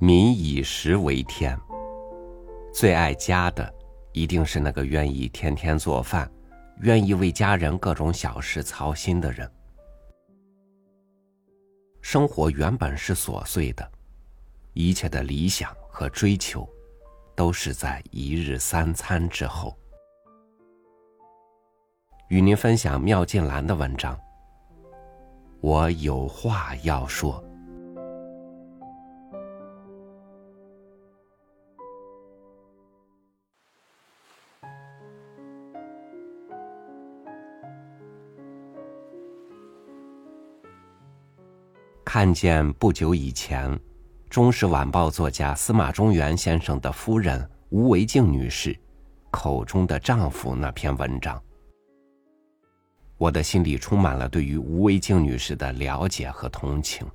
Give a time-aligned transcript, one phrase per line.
[0.00, 1.58] 民以食为天，
[2.72, 3.74] 最爱家的
[4.12, 6.30] 一定是那个愿意天天做饭、
[6.82, 9.50] 愿意为家人各种小事操心的人。
[12.00, 13.90] 生活原本是琐碎的，
[14.72, 16.68] 一切的理想和追求，
[17.34, 19.76] 都是在一日三餐之后。
[22.28, 24.16] 与您分享妙静兰的文章。
[25.60, 27.44] 我有话要说。
[42.10, 43.70] 看见不久以前，
[44.30, 48.74] 《中时晚报》作家司马中原先生的夫人吴维静女士
[49.30, 51.38] 口中的丈夫那篇文章，
[53.18, 57.06] 我的心里充满了对于吴维静女士的了解和同情。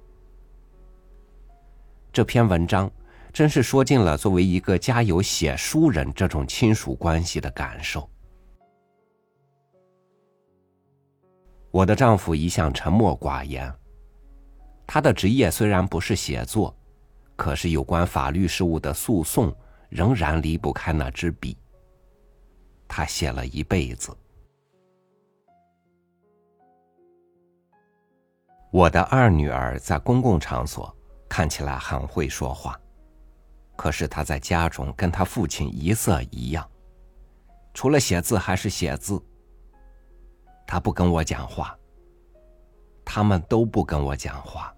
[2.12, 2.88] 这篇文章
[3.32, 8.08] 真是说尽了作为一个家有写书人这种亲属关系的感受。
[11.72, 13.74] 我的丈夫一向沉默寡言。
[14.86, 16.76] 他的职业虽然不是写作，
[17.36, 19.56] 可是有关法律事务的诉讼
[19.90, 21.58] 仍然离不开那支笔。
[22.88, 24.16] 他写了一辈子。
[28.72, 30.96] 我的二女儿在公共场所
[31.30, 32.80] 看起来很会说话，
[33.76, 36.68] 可是她在家中跟她父亲一色一样，
[37.74, 39.24] 除了写字还是写字。
[40.66, 41.78] 她不跟我讲话。
[43.06, 44.74] 他们都不跟我讲话，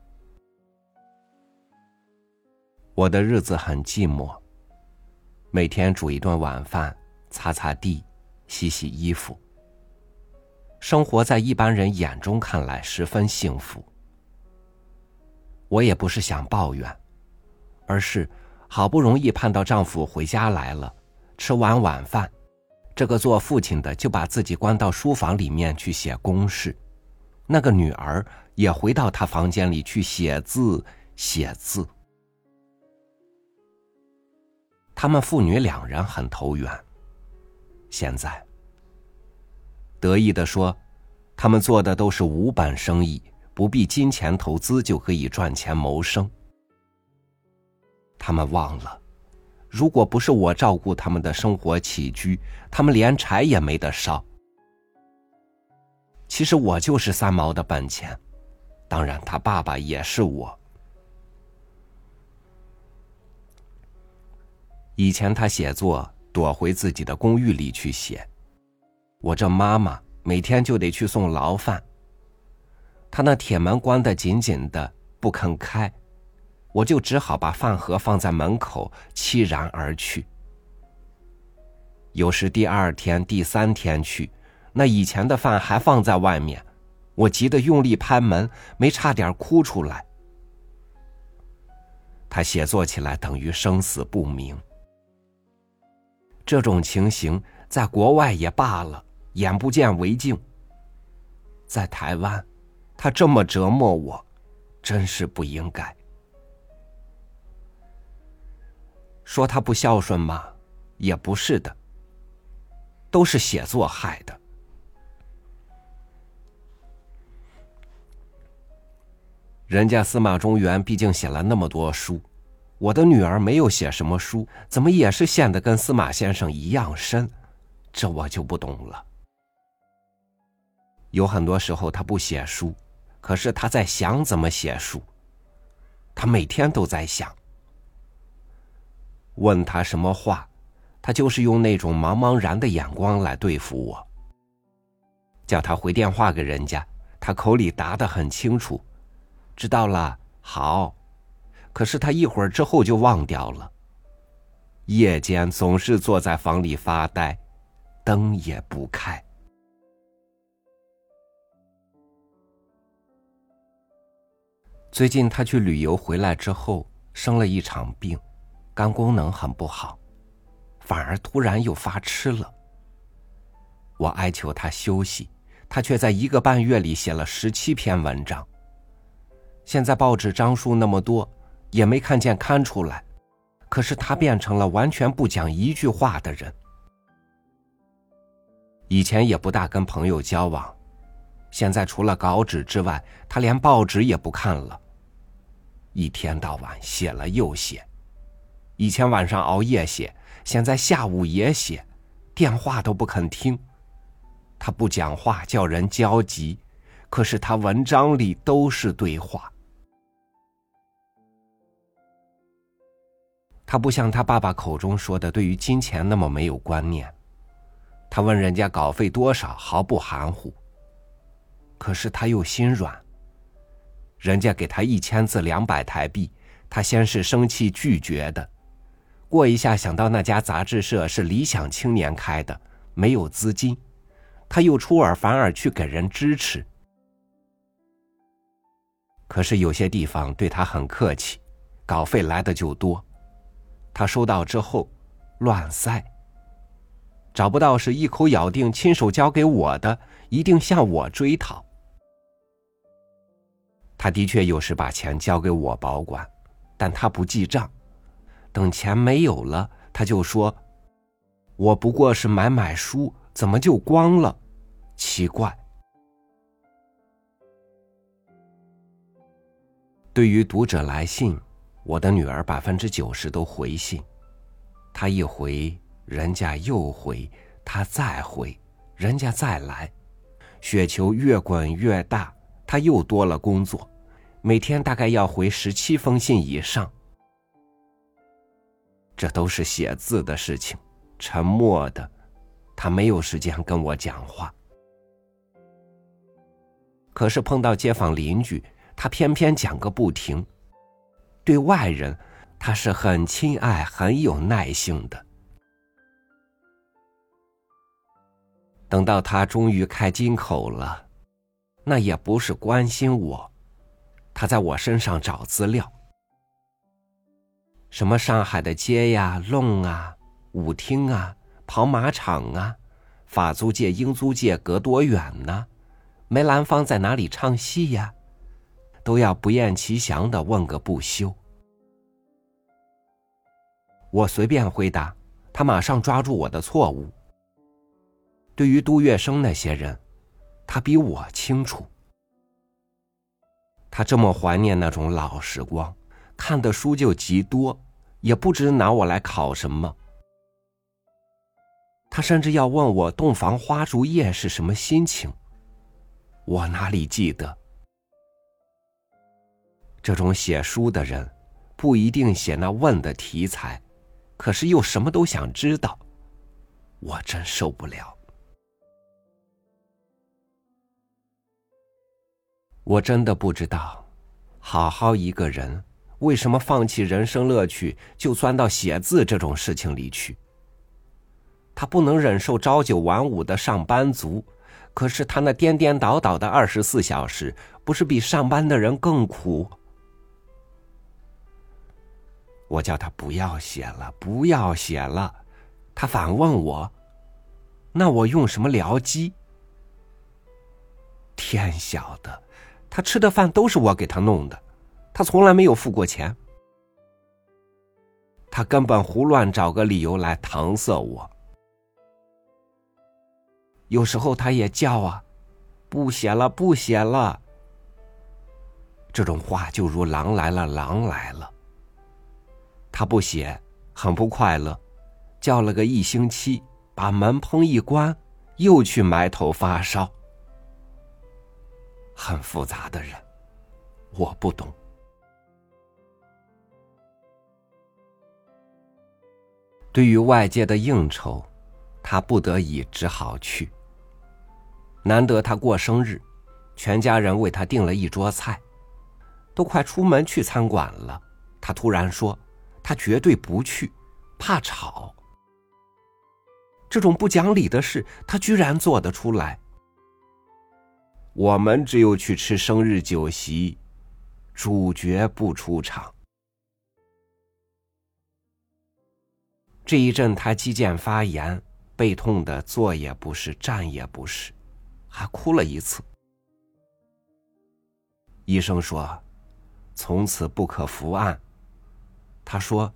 [2.93, 4.35] 我的日子很寂寞。
[5.51, 6.95] 每天煮一顿晚饭，
[7.29, 8.03] 擦擦地，
[8.47, 9.39] 洗洗衣服。
[10.79, 13.83] 生活在一般人眼中看来十分幸福。
[15.67, 16.93] 我也不是想抱怨，
[17.87, 18.29] 而是
[18.67, 20.93] 好不容易盼到丈夫回家来了，
[21.37, 22.29] 吃完晚饭，
[22.95, 26.77] 这个做父亲的就把自己关到书房里面去写公事。
[27.47, 28.25] 那个女儿
[28.55, 30.83] 也回到他房间里去写字，
[31.15, 31.87] 写字。
[34.95, 36.71] 他们父女两人很投缘。
[37.89, 38.43] 现在，
[39.99, 40.75] 得意的说，
[41.37, 43.21] 他们做的都是无本生意，
[43.53, 46.29] 不必金钱投资就可以赚钱谋生。
[48.17, 48.99] 他们忘了，
[49.69, 52.39] 如果不是我照顾他们的生活起居，
[52.71, 54.23] 他们连柴也没得烧。
[56.27, 58.17] 其实我就是三毛的本钱，
[58.87, 60.57] 当然他爸爸也是我。
[64.95, 68.27] 以前他写作躲回自己的公寓里去写，
[69.19, 71.81] 我这妈妈每天就得去送牢饭。
[73.11, 75.91] 他那铁门关得紧紧的，不肯开，
[76.73, 80.25] 我就只好把饭盒放在门口，凄然而去。
[82.11, 84.29] 有时第二天、第三天去。
[84.77, 86.61] 那以前的饭还放在外面，
[87.15, 90.05] 我急得用力拍门，没差点哭出来。
[92.29, 94.53] 他写作起来等于生死不明，
[96.45, 99.01] 这种情形在国外也罢了，
[99.33, 100.37] 眼不见为净。
[101.65, 102.45] 在台湾，
[102.97, 104.25] 他这么折磨我，
[104.81, 105.95] 真是不应该。
[109.23, 110.43] 说他不孝顺吗？
[110.97, 111.73] 也不是的，
[113.09, 114.37] 都是写作害的。
[119.67, 122.21] 人家司马中原毕竟写了那么多书，
[122.77, 127.27] 我的女儿没有写什么书，怎么也是陷得跟司马先生一样深？
[127.91, 129.03] 这我就不懂了。
[131.09, 132.75] 有很多时候他不写书，
[133.19, 135.01] 可是他在想怎么写书。
[136.13, 137.33] 他每天都在想。
[139.35, 140.47] 问他什么话，
[141.01, 144.07] 他就是用那种茫茫然的眼光来对付我。
[145.47, 146.85] 叫他回电话给人家，
[147.19, 148.79] 他口里答得很清楚。
[149.55, 150.93] 知道了，好。
[151.73, 153.69] 可是他一会儿之后就忘掉了。
[154.85, 157.37] 夜间总是坐在房里发呆，
[158.03, 159.21] 灯也不开。
[164.91, 168.17] 最近他去旅游回来之后，生了一场病，
[168.73, 169.99] 肝功能很不好，
[170.79, 172.49] 反而突然又发痴了。
[173.97, 175.29] 我哀求他休息，
[175.67, 178.47] 他却在一个半月里写了十七篇文章。
[179.65, 181.29] 现在报纸张数那么多，
[181.71, 183.03] 也没看见刊出来。
[183.67, 186.53] 可是他变成了完全不讲一句话的人。
[188.87, 190.73] 以前也不大跟朋友交往，
[191.49, 194.79] 现在除了稿纸之外，他连报纸也不看了。
[195.93, 197.83] 一天到晚写了又写，
[198.77, 200.13] 以前晚上熬夜写，
[200.43, 201.83] 现在下午也写，
[202.35, 203.57] 电话都不肯听。
[204.59, 206.59] 他不讲话，叫人焦急，
[207.09, 209.51] 可是他文章里都是对话。
[213.75, 217.13] 他不像他爸爸口中说的，对于金钱那么没有观念。
[218.09, 220.53] 他问人家稿费多少，毫不含糊。
[221.77, 222.97] 可是他又心软。
[224.17, 226.31] 人家给他一千字两百台币，
[226.69, 228.49] 他先是生气拒绝的，
[229.27, 232.57] 过一下想到那家杂志社是理想青年开的，
[232.93, 233.77] 没有资金，
[234.47, 236.65] 他又出尔反尔去给人支持。
[239.27, 241.41] 可是有些地方对他很客气，
[241.85, 243.03] 稿费来的就多。
[243.95, 244.89] 他收到之后，
[245.39, 246.03] 乱塞。
[247.33, 249.97] 找不到是一口咬定亲手交给我的，
[250.27, 251.63] 一定向我追讨。
[253.97, 256.29] 他的确有时把钱交给我保管，
[256.75, 257.71] 但他不记账。
[258.51, 260.53] 等钱没有了，他就说
[261.55, 264.37] ：“我不过是买买书，怎么就光了？
[264.97, 265.57] 奇怪。”
[270.11, 271.39] 对于读者来信。
[271.85, 274.01] 我的女儿百分之九十都回信，
[274.91, 277.29] 她一回，人家又回，
[277.63, 278.59] 她再回，
[278.95, 279.91] 人家再来，
[280.61, 282.33] 雪球越滚越大，
[282.65, 283.87] 她又多了工作，
[284.41, 286.91] 每天大概要回十七封信以上。
[289.15, 290.75] 这都是写字的事情，
[291.19, 292.09] 沉默的，
[292.75, 294.51] 她没有时间跟我讲话。
[297.13, 298.63] 可是碰到街坊邻居，
[298.95, 300.43] 她偏偏讲个不停。
[301.45, 302.17] 对外人，
[302.57, 305.25] 他是很亲爱、很有耐性的。
[308.89, 311.05] 等到他终于开金口了，
[311.83, 313.51] 那也不是关心我，
[314.33, 315.91] 他在我身上找资料，
[317.91, 320.15] 什么上海的街呀、弄啊、
[320.53, 321.35] 舞厅啊、
[321.67, 322.75] 跑马场啊，
[323.27, 325.67] 法租界、英租界隔多远呢？
[326.27, 328.14] 梅兰芳在哪里唱戏呀？
[329.05, 331.31] 都要不厌其详的问个不休。
[334.11, 335.15] 我随便回答，
[335.53, 337.07] 他马上抓住我的错误。
[338.55, 339.95] 对于杜月笙那些人，
[340.65, 341.85] 他比我清楚。
[343.91, 345.95] 他这么怀念那种老时光，
[346.35, 347.79] 看的书就极多，
[348.21, 349.95] 也不知拿我来考什么。
[352.09, 355.31] 他甚至要问我洞房花烛夜是什么心情，
[356.45, 357.55] 我哪里记得？
[360.05, 361.27] 这种写书的人，
[361.75, 363.81] 不一定写那问的题材，
[364.37, 365.97] 可是又什么都想知道，
[366.99, 368.15] 我真受不了。
[372.83, 374.05] 我真的不知道，
[374.59, 375.83] 好好一个人，
[376.19, 380.37] 为什么放弃人生乐趣，就钻到写字这种事情里去？
[381.73, 384.45] 他不能忍受朝九晚五的上班族，
[384.93, 389.67] 可是他那颠颠倒倒的二十四小时，不是比上班的人更苦？
[392.67, 395.33] 我叫他不要写了，不要写了。
[395.93, 396.91] 他反问我
[397.93, 399.33] ：“那我用什么疗机？”
[401.37, 402.43] 天晓得，
[402.89, 404.59] 他吃的饭都是我给他弄的，
[405.13, 406.35] 他从来没有付过钱。
[408.49, 411.29] 他根本胡乱找个理由来搪塞我。
[413.89, 415.23] 有时候他也叫啊
[415.87, 417.39] ：“不写了，不写了。”
[419.13, 421.51] 这种话就如狼来了，狼来了。
[422.97, 423.61] 他不写，
[423.93, 424.79] 很不快乐，
[425.41, 426.63] 叫了个一星期，
[426.95, 428.15] 把门砰一关，
[428.55, 430.09] 又去埋头发烧。
[432.15, 433.11] 很复杂的人，
[434.11, 434.73] 我不懂。
[439.91, 441.43] 对于外界的应酬，
[442.01, 443.69] 他不得已只好去。
[445.03, 446.21] 难得他过生日，
[446.77, 448.57] 全家人为他订了一桌菜，
[449.53, 451.21] 都快出门去餐馆了，
[451.59, 452.39] 他突然说。
[452.87, 453.91] 他绝对不去，
[454.37, 455.11] 怕吵。
[456.87, 459.59] 这种不讲理的事，他居然做得出来。
[461.33, 463.75] 我们只有去吃生日酒席，
[464.53, 466.13] 主角不出场。
[469.83, 471.59] 这一阵他肌腱发炎，
[471.95, 474.53] 背痛的坐也不是，站也不是，
[475.09, 476.03] 还哭了一次。
[478.45, 479.19] 医生说，
[479.95, 481.41] 从此不可伏案。
[482.45, 482.93] 他说：“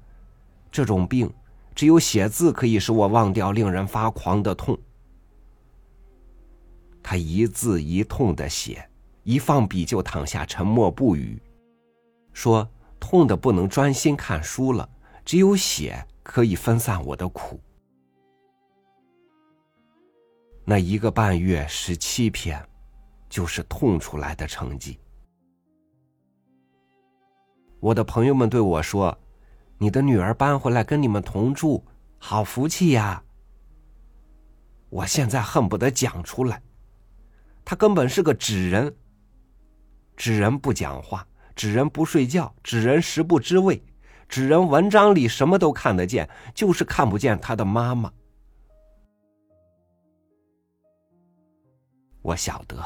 [0.72, 1.29] 这种病，
[1.74, 4.77] 只有写字可以使我忘掉令人发狂的痛。”
[7.03, 8.88] 他一字一痛的写，
[9.24, 11.41] 一放笔就躺下沉默不语，
[12.32, 14.88] 说：“痛的不能专心看书了，
[15.25, 17.60] 只有写可以分散我的苦。
[20.63, 22.63] 那一个半月十七篇，
[23.27, 25.00] 就是痛出来的成绩。
[27.79, 29.18] 我的朋友们对我说
[29.79, 31.83] ：“你的女儿搬回来跟你们同住，
[32.17, 33.24] 好福气呀！”
[34.89, 36.62] 我现在恨不得讲出来，
[37.63, 38.93] 她根本是个纸人。
[40.17, 43.81] 纸人不讲话，纸人不睡觉，纸人食不知味，
[44.27, 48.12] 纸人文章里什么都看得见，就是看不见他的妈妈。
[52.21, 52.83] 我晓得，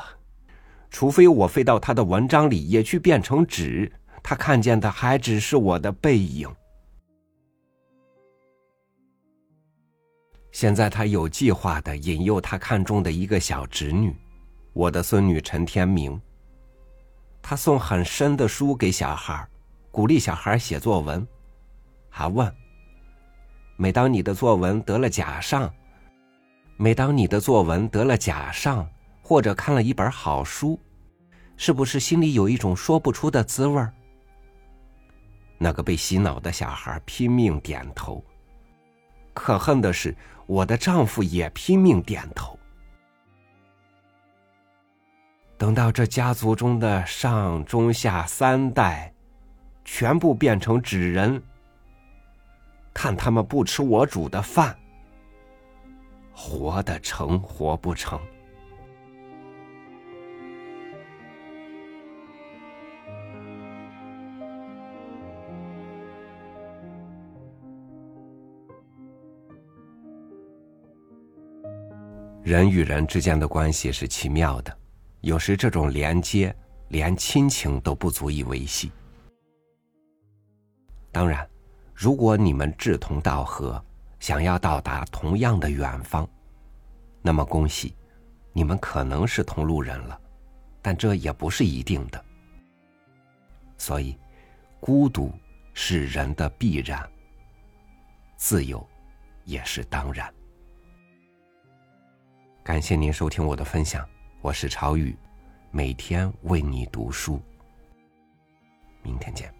[0.91, 6.47] 除非我飞到他的文章里也去变成纸，他看见的还只是我的背影。
[10.53, 14.15] 现在他有计划的引诱他看中的一个小侄女，
[14.71, 16.21] 我的孙女陈天明。
[17.41, 19.45] 他送很深的书给小孩，
[19.89, 21.27] 鼓励小孩写作文，
[22.07, 22.55] 还问：
[23.77, 25.73] 每当你的作文得了甲上，
[26.77, 28.87] 每当你的作文得了甲上，
[29.23, 30.79] 或者看了一本好书，
[31.57, 33.83] 是不是心里有一种说不出的滋味？
[35.57, 38.23] 那个被洗脑的小孩拼命点头。
[39.33, 42.57] 可恨的是，我的丈夫也拼命点头。
[45.57, 49.13] 等到这家族中的上中下三代，
[49.85, 51.41] 全部变成纸人，
[52.93, 54.77] 看他们不吃我煮的饭，
[56.33, 58.19] 活得成活不成？
[72.43, 74.77] 人与人之间的关系是奇妙的。
[75.21, 76.53] 有时这种连接
[76.89, 78.91] 连亲情都不足以维系。
[81.09, 81.47] 当然，
[81.93, 83.81] 如果你们志同道合，
[84.19, 86.27] 想要到达同样的远方，
[87.21, 87.95] 那么恭喜，
[88.51, 90.19] 你们可能是同路人了，
[90.81, 92.25] 但这也不是一定的。
[93.77, 94.17] 所以，
[94.81, 95.31] 孤独
[95.73, 97.09] 是人的必然，
[98.35, 98.85] 自由
[99.45, 100.29] 也是当然。
[102.63, 104.07] 感谢您收听我的分享。
[104.39, 105.13] 我是朝雨，
[105.69, 107.41] 每天为你读书。
[109.01, 109.53] 明天见。